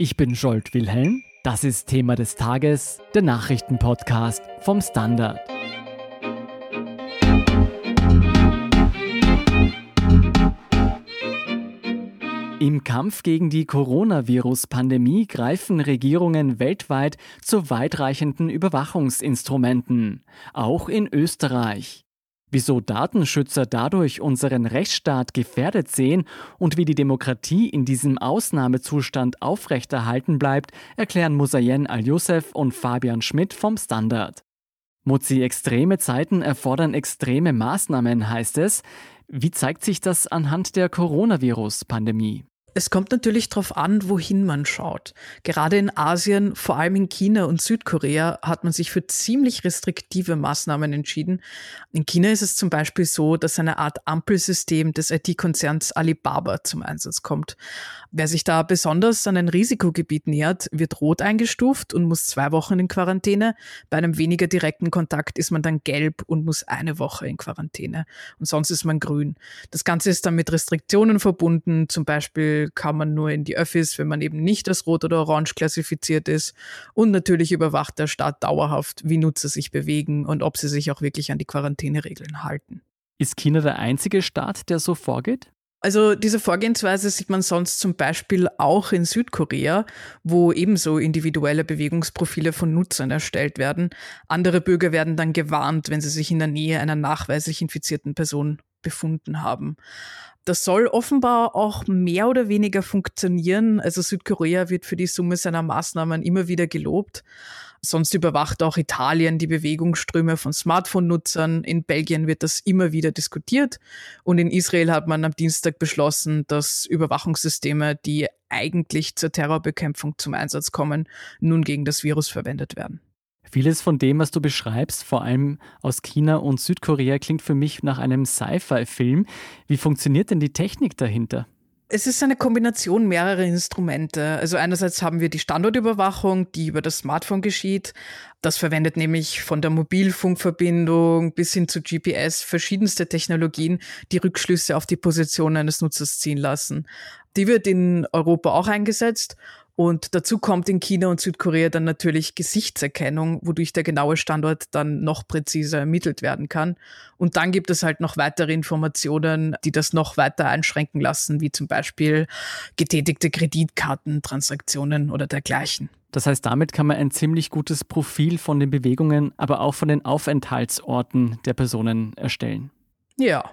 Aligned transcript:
Ich 0.00 0.16
bin 0.16 0.36
Scholt 0.36 0.74
Wilhelm. 0.74 1.24
Das 1.42 1.64
ist 1.64 1.88
Thema 1.88 2.14
des 2.14 2.36
Tages, 2.36 3.00
der 3.16 3.22
Nachrichtenpodcast 3.22 4.40
vom 4.60 4.80
Standard. 4.80 5.40
Im 12.60 12.84
Kampf 12.84 13.24
gegen 13.24 13.50
die 13.50 13.66
Coronavirus-Pandemie 13.66 15.26
greifen 15.26 15.80
Regierungen 15.80 16.60
weltweit 16.60 17.16
zu 17.42 17.68
weitreichenden 17.68 18.50
Überwachungsinstrumenten, 18.50 20.22
auch 20.52 20.88
in 20.88 21.08
Österreich. 21.12 22.07
Wieso 22.50 22.80
Datenschützer 22.80 23.66
dadurch 23.66 24.20
unseren 24.20 24.64
Rechtsstaat 24.64 25.34
gefährdet 25.34 25.90
sehen 25.90 26.24
und 26.58 26.76
wie 26.76 26.86
die 26.86 26.94
Demokratie 26.94 27.68
in 27.68 27.84
diesem 27.84 28.16
Ausnahmezustand 28.16 29.42
aufrechterhalten 29.42 30.38
bleibt, 30.38 30.72
erklären 30.96 31.34
Musayen 31.34 31.86
Al-Youssef 31.86 32.52
und 32.52 32.72
Fabian 32.72 33.20
Schmidt 33.20 33.52
vom 33.52 33.76
Standard. 33.76 34.44
Muzi, 35.04 35.42
extreme 35.42 35.98
Zeiten 35.98 36.42
erfordern 36.42 36.94
extreme 36.94 37.52
Maßnahmen, 37.52 38.28
heißt 38.28 38.58
es. 38.58 38.82
Wie 39.26 39.50
zeigt 39.50 39.84
sich 39.84 40.00
das 40.00 40.26
anhand 40.26 40.76
der 40.76 40.88
Coronavirus-Pandemie? 40.88 42.44
Es 42.78 42.90
kommt 42.90 43.10
natürlich 43.10 43.48
darauf 43.48 43.76
an, 43.76 44.08
wohin 44.08 44.46
man 44.46 44.64
schaut. 44.64 45.12
Gerade 45.42 45.78
in 45.78 45.96
Asien, 45.96 46.54
vor 46.54 46.76
allem 46.76 46.94
in 46.94 47.08
China 47.08 47.46
und 47.46 47.60
Südkorea, 47.60 48.38
hat 48.40 48.62
man 48.62 48.72
sich 48.72 48.92
für 48.92 49.04
ziemlich 49.04 49.64
restriktive 49.64 50.36
Maßnahmen 50.36 50.92
entschieden. 50.92 51.42
In 51.90 52.06
China 52.06 52.30
ist 52.30 52.42
es 52.42 52.54
zum 52.54 52.70
Beispiel 52.70 53.04
so, 53.04 53.36
dass 53.36 53.58
eine 53.58 53.78
Art 53.78 54.06
Ampelsystem 54.06 54.92
des 54.92 55.10
IT-Konzerns 55.10 55.90
Alibaba 55.90 56.62
zum 56.62 56.84
Einsatz 56.84 57.22
kommt. 57.22 57.56
Wer 58.10 58.26
sich 58.26 58.42
da 58.42 58.62
besonders 58.62 59.26
an 59.26 59.36
ein 59.36 59.48
Risikogebiet 59.48 60.26
nähert, 60.26 60.68
wird 60.72 61.00
rot 61.02 61.20
eingestuft 61.20 61.92
und 61.92 62.04
muss 62.04 62.26
zwei 62.26 62.52
Wochen 62.52 62.78
in 62.78 62.88
Quarantäne. 62.88 63.54
Bei 63.90 63.98
einem 63.98 64.16
weniger 64.16 64.46
direkten 64.46 64.90
Kontakt 64.90 65.38
ist 65.38 65.50
man 65.50 65.60
dann 65.60 65.82
gelb 65.84 66.22
und 66.26 66.46
muss 66.46 66.62
eine 66.64 66.98
Woche 66.98 67.28
in 67.28 67.36
Quarantäne. 67.36 68.06
Und 68.38 68.46
sonst 68.46 68.70
ist 68.70 68.84
man 68.84 68.98
grün. 68.98 69.34
Das 69.70 69.84
Ganze 69.84 70.08
ist 70.08 70.24
dann 70.24 70.34
mit 70.34 70.50
Restriktionen 70.50 71.20
verbunden, 71.20 71.90
zum 71.90 72.06
Beispiel 72.06 72.70
kann 72.74 72.96
man 72.96 73.12
nur 73.12 73.30
in 73.30 73.44
die 73.44 73.58
Öffis, 73.58 73.98
wenn 73.98 74.08
man 74.08 74.22
eben 74.22 74.42
nicht 74.42 74.68
als 74.68 74.86
rot 74.86 75.04
oder 75.04 75.18
orange 75.18 75.54
klassifiziert 75.54 76.28
ist. 76.28 76.54
Und 76.94 77.10
natürlich 77.10 77.52
überwacht 77.52 77.98
der 77.98 78.06
Staat 78.06 78.42
dauerhaft, 78.42 79.02
wie 79.04 79.18
Nutzer 79.18 79.50
sich 79.50 79.70
bewegen 79.70 80.24
und 80.24 80.42
ob 80.42 80.56
sie 80.56 80.68
sich 80.68 80.90
auch 80.90 81.02
wirklich 81.02 81.30
an 81.30 81.38
die 81.38 81.44
Quarantäneregeln 81.44 82.42
halten. 82.42 82.80
Ist 83.18 83.36
China 83.36 83.60
der 83.60 83.78
einzige 83.78 84.22
Staat, 84.22 84.70
der 84.70 84.78
so 84.78 84.94
vorgeht? 84.94 85.50
Also 85.80 86.16
diese 86.16 86.40
Vorgehensweise 86.40 87.08
sieht 87.08 87.30
man 87.30 87.40
sonst 87.40 87.78
zum 87.78 87.94
Beispiel 87.94 88.48
auch 88.58 88.90
in 88.90 89.04
Südkorea, 89.04 89.86
wo 90.24 90.52
ebenso 90.52 90.98
individuelle 90.98 91.64
Bewegungsprofile 91.64 92.52
von 92.52 92.74
Nutzern 92.74 93.12
erstellt 93.12 93.58
werden. 93.58 93.90
Andere 94.26 94.60
Bürger 94.60 94.90
werden 94.90 95.16
dann 95.16 95.32
gewarnt, 95.32 95.88
wenn 95.88 96.00
sie 96.00 96.10
sich 96.10 96.32
in 96.32 96.40
der 96.40 96.48
Nähe 96.48 96.80
einer 96.80 96.96
nachweislich 96.96 97.62
infizierten 97.62 98.14
Person 98.14 98.60
befunden 98.82 99.42
haben. 99.42 99.76
Das 100.44 100.64
soll 100.64 100.86
offenbar 100.86 101.54
auch 101.54 101.86
mehr 101.86 102.28
oder 102.28 102.48
weniger 102.48 102.82
funktionieren. 102.82 103.80
Also 103.80 104.00
Südkorea 104.00 104.70
wird 104.70 104.86
für 104.86 104.96
die 104.96 105.06
Summe 105.06 105.36
seiner 105.36 105.62
Maßnahmen 105.62 106.22
immer 106.22 106.48
wieder 106.48 106.66
gelobt. 106.66 107.22
Sonst 107.80 108.14
überwacht 108.14 108.62
auch 108.62 108.76
Italien 108.76 109.38
die 109.38 109.46
Bewegungsströme 109.46 110.36
von 110.36 110.52
Smartphone-Nutzern. 110.52 111.64
In 111.64 111.84
Belgien 111.84 112.26
wird 112.26 112.42
das 112.42 112.60
immer 112.60 112.92
wieder 112.92 113.12
diskutiert. 113.12 113.78
Und 114.24 114.38
in 114.38 114.50
Israel 114.50 114.90
hat 114.90 115.06
man 115.06 115.24
am 115.24 115.32
Dienstag 115.32 115.78
beschlossen, 115.78 116.44
dass 116.48 116.86
Überwachungssysteme, 116.86 117.94
die 117.94 118.26
eigentlich 118.48 119.16
zur 119.16 119.30
Terrorbekämpfung 119.30 120.14
zum 120.18 120.34
Einsatz 120.34 120.72
kommen, 120.72 121.08
nun 121.40 121.62
gegen 121.62 121.84
das 121.84 122.02
Virus 122.02 122.28
verwendet 122.28 122.76
werden. 122.76 123.00
Vieles 123.50 123.80
von 123.80 123.98
dem, 123.98 124.18
was 124.18 124.30
du 124.30 124.40
beschreibst, 124.40 125.04
vor 125.04 125.22
allem 125.22 125.58
aus 125.82 126.02
China 126.02 126.36
und 126.36 126.60
Südkorea, 126.60 127.18
klingt 127.18 127.42
für 127.42 127.54
mich 127.54 127.82
nach 127.82 127.98
einem 127.98 128.24
Sci-Fi-Film. 128.26 129.26
Wie 129.66 129.76
funktioniert 129.76 130.30
denn 130.30 130.40
die 130.40 130.52
Technik 130.52 130.96
dahinter? 130.96 131.46
Es 131.90 132.06
ist 132.06 132.22
eine 132.22 132.36
Kombination 132.36 133.08
mehrerer 133.08 133.44
Instrumente. 133.44 134.36
Also 134.36 134.58
einerseits 134.58 135.00
haben 135.00 135.20
wir 135.20 135.30
die 135.30 135.38
Standortüberwachung, 135.38 136.52
die 136.52 136.66
über 136.66 136.82
das 136.82 136.98
Smartphone 136.98 137.40
geschieht. 137.40 137.94
Das 138.42 138.58
verwendet 138.58 138.98
nämlich 138.98 139.40
von 139.42 139.62
der 139.62 139.70
Mobilfunkverbindung 139.70 141.32
bis 141.32 141.54
hin 141.54 141.66
zu 141.66 141.80
GPS 141.80 142.42
verschiedenste 142.42 143.08
Technologien, 143.08 143.78
die 144.12 144.18
Rückschlüsse 144.18 144.76
auf 144.76 144.84
die 144.84 144.96
Position 144.96 145.56
eines 145.56 145.80
Nutzers 145.80 146.18
ziehen 146.18 146.36
lassen. 146.36 146.86
Die 147.38 147.46
wird 147.46 147.66
in 147.66 148.06
Europa 148.12 148.50
auch 148.50 148.68
eingesetzt 148.68 149.36
und 149.78 150.16
dazu 150.16 150.38
kommt 150.38 150.68
in 150.68 150.80
China 150.80 151.06
und 151.06 151.20
Südkorea 151.20 151.68
dann 151.68 151.84
natürlich 151.84 152.34
Gesichtserkennung, 152.34 153.38
wodurch 153.44 153.72
der 153.72 153.84
genaue 153.84 154.16
Standort 154.16 154.64
dann 154.72 155.04
noch 155.04 155.28
präziser 155.28 155.78
ermittelt 155.78 156.20
werden 156.20 156.48
kann. 156.48 156.74
Und 157.16 157.36
dann 157.36 157.52
gibt 157.52 157.70
es 157.70 157.84
halt 157.84 158.00
noch 158.00 158.16
weitere 158.16 158.52
Informationen, 158.52 159.54
die 159.64 159.70
das 159.70 159.92
noch 159.92 160.16
weiter 160.16 160.48
einschränken 160.48 161.00
lassen, 161.00 161.40
wie 161.40 161.52
zum 161.52 161.68
Beispiel 161.68 162.26
getätigte 162.74 163.30
Kreditkartentransaktionen 163.30 165.12
oder 165.12 165.28
dergleichen. 165.28 165.90
Das 166.10 166.26
heißt, 166.26 166.44
damit 166.44 166.72
kann 166.72 166.88
man 166.88 166.96
ein 166.96 167.12
ziemlich 167.12 167.48
gutes 167.48 167.84
Profil 167.84 168.38
von 168.38 168.58
den 168.58 168.70
Bewegungen, 168.72 169.32
aber 169.36 169.60
auch 169.60 169.76
von 169.76 169.86
den 169.86 170.04
Aufenthaltsorten 170.04 171.38
der 171.44 171.54
Personen 171.54 172.14
erstellen. 172.16 172.72
Ja. 173.16 173.48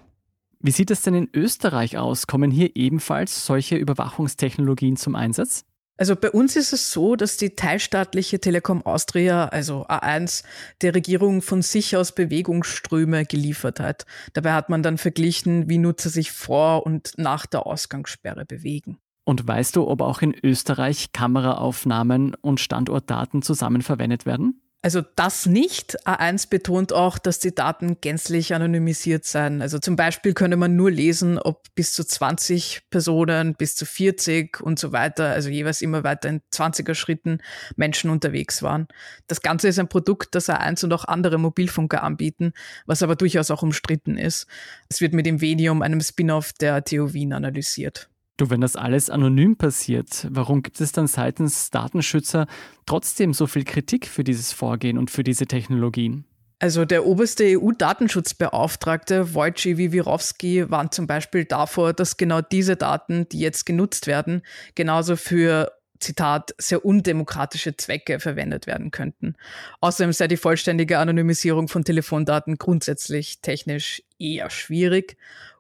Wie 0.60 0.72
sieht 0.72 0.90
es 0.90 1.04
denn 1.04 1.14
in 1.14 1.30
Österreich 1.36 2.00
aus? 2.00 2.26
Kommen 2.26 2.50
hier 2.50 2.76
ebenfalls 2.76 3.46
solche 3.46 3.76
Überwachungstechnologien 3.76 4.98
zum 4.98 5.14
Einsatz? 5.14 5.66
Also 5.98 6.16
bei 6.18 6.30
uns 6.30 6.58
ist 6.58 6.74
es 6.74 6.92
so, 6.92 7.16
dass 7.16 7.38
die 7.38 7.56
teilstaatliche 7.56 8.40
Telekom 8.40 8.86
Austria, 8.86 9.46
also 9.46 9.86
A1, 9.88 10.44
der 10.82 10.94
Regierung 10.94 11.42
von 11.42 11.62
sich 11.62 11.96
aus 11.96 12.12
Bewegungsströme 12.12 13.26
geliefert 13.26 13.80
hat. 13.80 14.06
Dabei 14.34 14.54
hat 14.54 14.70
man 14.70 14.84
dann 14.84 14.98
verglichen, 14.98 15.70
wie 15.70 15.78
Nutzer 15.78 16.10
sich 16.10 16.32
vor 16.32 16.86
und 16.86 17.14
nach 17.18 17.46
der 17.46 17.66
Ausgangssperre 17.66 18.46
bewegen. 18.46 18.98
Und 19.24 19.48
weißt 19.48 19.78
du, 19.78 19.88
ob 19.88 20.02
auch 20.02 20.22
in 20.22 20.36
Österreich 20.44 21.14
Kameraaufnahmen 21.14 22.36
und 22.36 22.60
Standortdaten 22.60 23.42
zusammen 23.42 23.82
verwendet 23.82 24.26
werden? 24.26 24.62
Also 24.86 25.02
das 25.16 25.48
nicht. 25.48 25.98
A1 26.06 26.48
betont 26.48 26.94
auch, 26.94 27.18
dass 27.18 27.40
die 27.40 27.56
Daten 27.56 27.98
gänzlich 28.02 28.54
anonymisiert 28.54 29.26
seien. 29.26 29.64
Also 29.64 29.80
zum 29.80 29.96
Beispiel 29.96 30.36
könne 30.36 30.58
man 30.58 30.76
nur 30.76 30.92
lesen, 30.92 31.40
ob 31.40 31.64
bis 31.74 31.94
zu 31.94 32.04
20 32.04 32.84
Personen, 32.92 33.56
bis 33.56 33.76
zu 33.76 33.88
40 33.88 34.62
und 34.62 34.78
so 34.78 34.92
weiter, 34.92 35.30
also 35.30 35.50
jeweils 35.50 35.82
immer 35.82 36.04
weiter 36.04 36.30
in 36.30 36.42
20er 36.54 36.94
Schritten 36.94 37.40
Menschen 37.76 38.12
unterwegs 38.12 38.62
waren. 38.62 38.88
Das 39.26 39.42
Ganze 39.42 39.70
ist 39.70 39.80
ein 39.80 39.88
Produkt, 39.88 40.36
das 40.36 40.50
A1 40.50 40.84
und 40.84 40.94
auch 40.94 41.06
andere 41.06 41.40
Mobilfunker 41.40 42.04
anbieten, 42.04 42.54
was 42.86 43.02
aber 43.02 43.16
durchaus 43.16 43.50
auch 43.50 43.64
umstritten 43.64 44.20
ist. 44.20 44.46
Es 44.88 45.02
wird 45.02 45.16
mit 45.16 45.26
dem 45.26 45.42
Venium, 45.42 45.82
einem 45.82 46.00
Spin-off 46.00 46.54
der 46.54 46.84
TU 46.84 47.12
Wien, 47.12 47.34
analysiert. 47.34 48.08
Du, 48.38 48.50
wenn 48.50 48.60
das 48.60 48.76
alles 48.76 49.10
anonym 49.10 49.56
passiert, 49.56 50.28
warum 50.30 50.62
gibt 50.62 50.82
es 50.82 50.92
dann 50.92 51.08
seitens 51.08 51.70
Datenschützer 51.70 52.48
trotzdem 52.86 53.34
so 53.34 53.48
viel 53.48 53.64
Kritik 53.64 54.08
für 54.08 54.26
dieses 54.26 54.52
Vorgehen 54.52 54.98
und 54.98 55.10
für 55.10 55.24
diese 55.24 55.46
Technologien? 55.46 56.26
Also 56.60 56.84
der 56.86 57.06
oberste 57.06 57.44
EU-Datenschutzbeauftragte 57.46 59.34
Wojciech 59.34 59.78
Wiwirowski 59.78 60.70
warnt 60.70 60.94
zum 60.94 61.08
Beispiel 61.08 61.46
davor, 61.46 61.94
dass 61.94 62.18
genau 62.18 62.42
diese 62.42 62.76
Daten, 62.76 63.28
die 63.30 63.40
jetzt 63.40 63.66
genutzt 63.66 64.08
werden, 64.08 64.42
genauso 64.74 65.16
für 65.16 65.72
Zitat, 66.00 66.54
sehr 66.58 66.84
undemokratische 66.84 67.78
Zwecke 67.78 68.20
verwendet 68.20 68.68
werden 68.68 68.92
könnten. 68.92 69.36
Außerdem 69.80 70.12
sei 70.12 70.28
die 70.28 70.38
vollständige 70.38 71.00
Anonymisierung 71.00 71.68
von 71.68 71.84
Telefondaten 71.84 72.58
grundsätzlich 72.58 73.42
technisch 73.42 74.04
eher 74.20 74.50
schwierig 74.50 75.18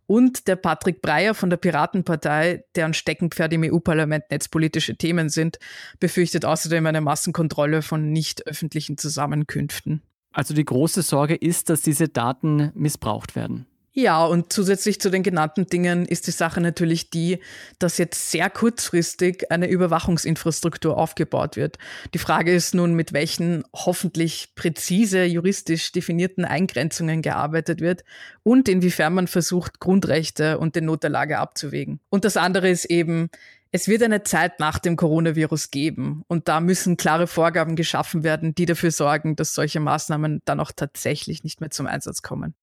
und 0.07 0.47
der 0.47 0.55
Patrick 0.55 1.01
Breyer 1.01 1.33
von 1.33 1.49
der 1.49 1.57
Piratenpartei, 1.57 2.63
deren 2.75 2.93
Steckenpferd 2.93 3.53
im 3.53 3.63
EU-Parlament 3.63 4.25
netzpolitische 4.29 4.95
Themen 4.95 5.29
sind, 5.29 5.59
befürchtet 5.99 6.45
außerdem 6.45 6.85
eine 6.85 7.01
Massenkontrolle 7.01 7.81
von 7.81 8.11
nicht 8.11 8.47
öffentlichen 8.47 8.97
Zusammenkünften. 8.97 10.01
Also 10.31 10.53
die 10.53 10.65
große 10.65 11.01
Sorge 11.01 11.35
ist, 11.35 11.69
dass 11.69 11.81
diese 11.81 12.09
Daten 12.09 12.71
missbraucht 12.75 13.35
werden. 13.35 13.67
Ja, 13.97 14.25
und 14.25 14.51
zusätzlich 14.51 14.99
zu 14.99 15.09
den 15.09 15.23
genannten 15.23 15.67
Dingen 15.67 16.05
ist 16.05 16.27
die 16.27 16.31
Sache 16.31 16.59
natürlich 16.59 17.11
die, 17.11 17.39
dass 17.79 17.97
jetzt 17.97 18.29
sehr 18.29 18.49
kurzfristig 18.49 19.49
eine 19.51 19.69
Überwachungsinfrastruktur 19.69 20.97
aufgebaut 20.97 21.55
wird. 21.55 21.77
Die 22.13 22.17
Frage 22.17 22.53
ist 22.53 22.75
nun, 22.75 22.93
mit 22.93 23.13
welchen 23.13 23.63
hoffentlich 23.73 24.49
präzise 24.55 25.23
juristisch 25.23 25.93
definierten 25.93 26.43
Eingrenzungen 26.43 27.21
gearbeitet 27.21 27.79
wird 27.79 28.03
und 28.43 28.67
inwiefern 28.67 29.13
man 29.13 29.27
versucht, 29.27 29.79
Grundrechte 29.79 30.59
und 30.59 30.75
den 30.75 30.83
Not 30.83 31.03
der 31.03 31.09
Lage 31.11 31.39
abzuwägen. 31.39 32.01
Und 32.09 32.25
das 32.25 32.35
andere 32.35 32.69
ist 32.69 32.83
eben, 32.83 33.29
es 33.71 33.87
wird 33.87 34.03
eine 34.03 34.23
Zeit 34.23 34.59
nach 34.59 34.77
dem 34.77 34.97
Coronavirus 34.97 35.71
geben 35.71 36.25
und 36.27 36.49
da 36.49 36.59
müssen 36.59 36.97
klare 36.97 37.27
Vorgaben 37.27 37.77
geschaffen 37.77 38.25
werden, 38.25 38.55
die 38.55 38.65
dafür 38.65 38.91
sorgen, 38.91 39.37
dass 39.37 39.53
solche 39.53 39.79
Maßnahmen 39.79 40.41
dann 40.43 40.59
auch 40.59 40.73
tatsächlich 40.75 41.45
nicht 41.45 41.61
mehr 41.61 41.71
zum 41.71 41.87
Einsatz 41.87 42.21
kommen. 42.21 42.55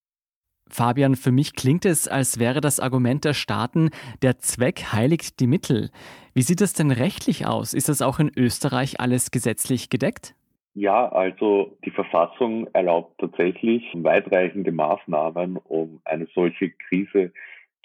Fabian, 0.68 1.16
für 1.16 1.32
mich 1.32 1.54
klingt 1.54 1.84
es, 1.84 2.08
als 2.08 2.38
wäre 2.38 2.60
das 2.60 2.80
Argument 2.80 3.24
der 3.24 3.34
Staaten, 3.34 3.90
der 4.22 4.38
Zweck 4.38 4.92
heiligt 4.92 5.40
die 5.40 5.46
Mittel. 5.46 5.90
Wie 6.34 6.42
sieht 6.42 6.60
es 6.60 6.72
denn 6.72 6.90
rechtlich 6.90 7.46
aus? 7.46 7.74
Ist 7.74 7.88
das 7.88 8.00
auch 8.00 8.18
in 8.18 8.30
Österreich 8.34 9.00
alles 9.00 9.30
gesetzlich 9.30 9.90
gedeckt? 9.90 10.34
Ja, 10.74 11.10
also 11.10 11.76
die 11.84 11.90
Verfassung 11.90 12.66
erlaubt 12.72 13.18
tatsächlich 13.18 13.84
weitreichende 13.94 14.72
Maßnahmen, 14.72 15.58
um 15.58 16.00
eine 16.04 16.26
solche 16.34 16.70
Krise 16.70 17.32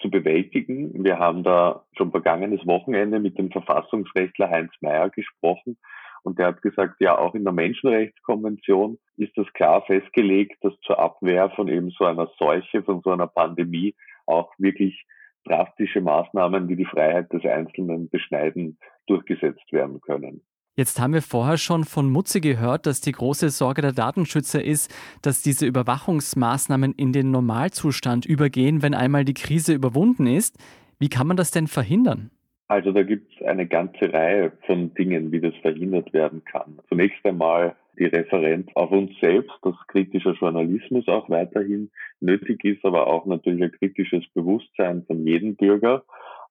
zu 0.00 0.10
bewältigen. 0.10 1.04
Wir 1.04 1.18
haben 1.18 1.42
da 1.42 1.84
schon 1.96 2.10
vergangenes 2.10 2.66
Wochenende 2.66 3.18
mit 3.18 3.36
dem 3.36 3.50
Verfassungsrechtler 3.50 4.48
Heinz 4.50 4.72
Mayer 4.80 5.10
gesprochen 5.10 5.76
und 6.22 6.38
der 6.38 6.48
hat 6.48 6.62
gesagt, 6.62 6.96
ja, 7.00 7.16
auch 7.18 7.34
in 7.34 7.44
der 7.44 7.52
Menschenrechtskonvention 7.52 8.98
ist 9.16 9.36
das 9.36 9.46
klar 9.54 9.82
festgelegt, 9.82 10.56
dass 10.62 10.72
zur 10.86 10.98
Abwehr 10.98 11.50
von 11.50 11.68
eben 11.68 11.90
so 11.90 12.04
einer 12.04 12.30
Seuche, 12.38 12.82
von 12.82 13.00
so 13.02 13.10
einer 13.10 13.26
Pandemie 13.26 13.94
auch 14.26 14.52
wirklich 14.58 15.04
drastische 15.44 16.00
Maßnahmen, 16.00 16.68
die 16.68 16.76
die 16.76 16.84
Freiheit 16.84 17.32
des 17.32 17.44
Einzelnen 17.44 18.08
beschneiden, 18.10 18.78
durchgesetzt 19.06 19.72
werden 19.72 20.00
können. 20.00 20.42
Jetzt 20.76 21.00
haben 21.00 21.12
wir 21.12 21.22
vorher 21.22 21.58
schon 21.58 21.82
von 21.82 22.08
Mutze 22.08 22.40
gehört, 22.40 22.86
dass 22.86 23.00
die 23.00 23.10
große 23.10 23.50
Sorge 23.50 23.82
der 23.82 23.92
Datenschützer 23.92 24.62
ist, 24.62 24.94
dass 25.22 25.42
diese 25.42 25.66
Überwachungsmaßnahmen 25.66 26.92
in 26.92 27.12
den 27.12 27.32
Normalzustand 27.32 28.26
übergehen, 28.26 28.80
wenn 28.80 28.94
einmal 28.94 29.24
die 29.24 29.34
Krise 29.34 29.74
überwunden 29.74 30.28
ist. 30.28 30.56
Wie 31.00 31.08
kann 31.08 31.26
man 31.26 31.36
das 31.36 31.50
denn 31.50 31.66
verhindern? 31.66 32.30
Also 32.68 32.92
da 32.92 33.02
gibt 33.02 33.32
es 33.32 33.46
eine 33.46 33.66
ganze 33.66 34.12
Reihe 34.12 34.52
von 34.66 34.92
Dingen, 34.94 35.32
wie 35.32 35.40
das 35.40 35.54
verhindert 35.62 36.12
werden 36.12 36.44
kann. 36.44 36.78
Zunächst 36.88 37.24
einmal 37.24 37.76
die 37.98 38.04
Referenz 38.04 38.68
auf 38.74 38.90
uns 38.90 39.10
selbst, 39.20 39.50
dass 39.62 39.74
kritischer 39.88 40.34
Journalismus 40.34 41.08
auch 41.08 41.28
weiterhin 41.30 41.90
nötig 42.20 42.62
ist, 42.64 42.84
aber 42.84 43.06
auch 43.06 43.26
natürlich 43.26 43.62
ein 43.62 43.72
kritisches 43.72 44.24
Bewusstsein 44.34 45.04
von 45.06 45.26
jedem 45.26 45.56
Bürger 45.56 46.04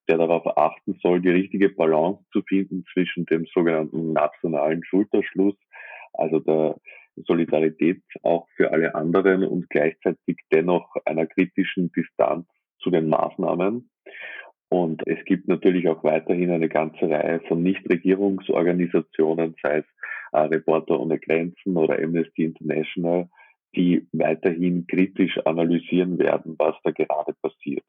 der 0.07 0.17
darauf 0.17 0.57
achten 0.57 0.97
soll, 1.01 1.21
die 1.21 1.29
richtige 1.29 1.69
Balance 1.69 2.23
zu 2.31 2.41
finden 2.41 2.85
zwischen 2.93 3.25
dem 3.25 3.45
sogenannten 3.53 4.13
nationalen 4.13 4.83
Schulterschluss, 4.83 5.55
also 6.13 6.39
der 6.39 6.75
Solidarität 7.25 8.01
auch 8.23 8.47
für 8.55 8.71
alle 8.71 8.95
anderen 8.95 9.43
und 9.43 9.69
gleichzeitig 9.69 10.37
dennoch 10.51 10.95
einer 11.05 11.25
kritischen 11.25 11.91
Distanz 11.91 12.47
zu 12.79 12.89
den 12.89 13.09
Maßnahmen. 13.09 13.89
Und 14.69 15.05
es 15.07 15.23
gibt 15.25 15.47
natürlich 15.47 15.87
auch 15.87 16.03
weiterhin 16.03 16.51
eine 16.51 16.67
ganze 16.67 17.09
Reihe 17.09 17.39
von 17.47 17.63
Nichtregierungsorganisationen, 17.63 19.55
sei 19.61 19.77
es 19.79 19.85
äh, 20.33 20.39
Reporter 20.39 20.99
ohne 20.99 21.19
Grenzen 21.19 21.77
oder 21.77 21.97
Amnesty 22.01 22.43
International, 22.43 23.29
die 23.75 24.07
weiterhin 24.11 24.85
kritisch 24.87 25.37
analysieren 25.45 26.19
werden, 26.19 26.55
was 26.57 26.75
da 26.83 26.91
gerade 26.91 27.33
passiert. 27.41 27.83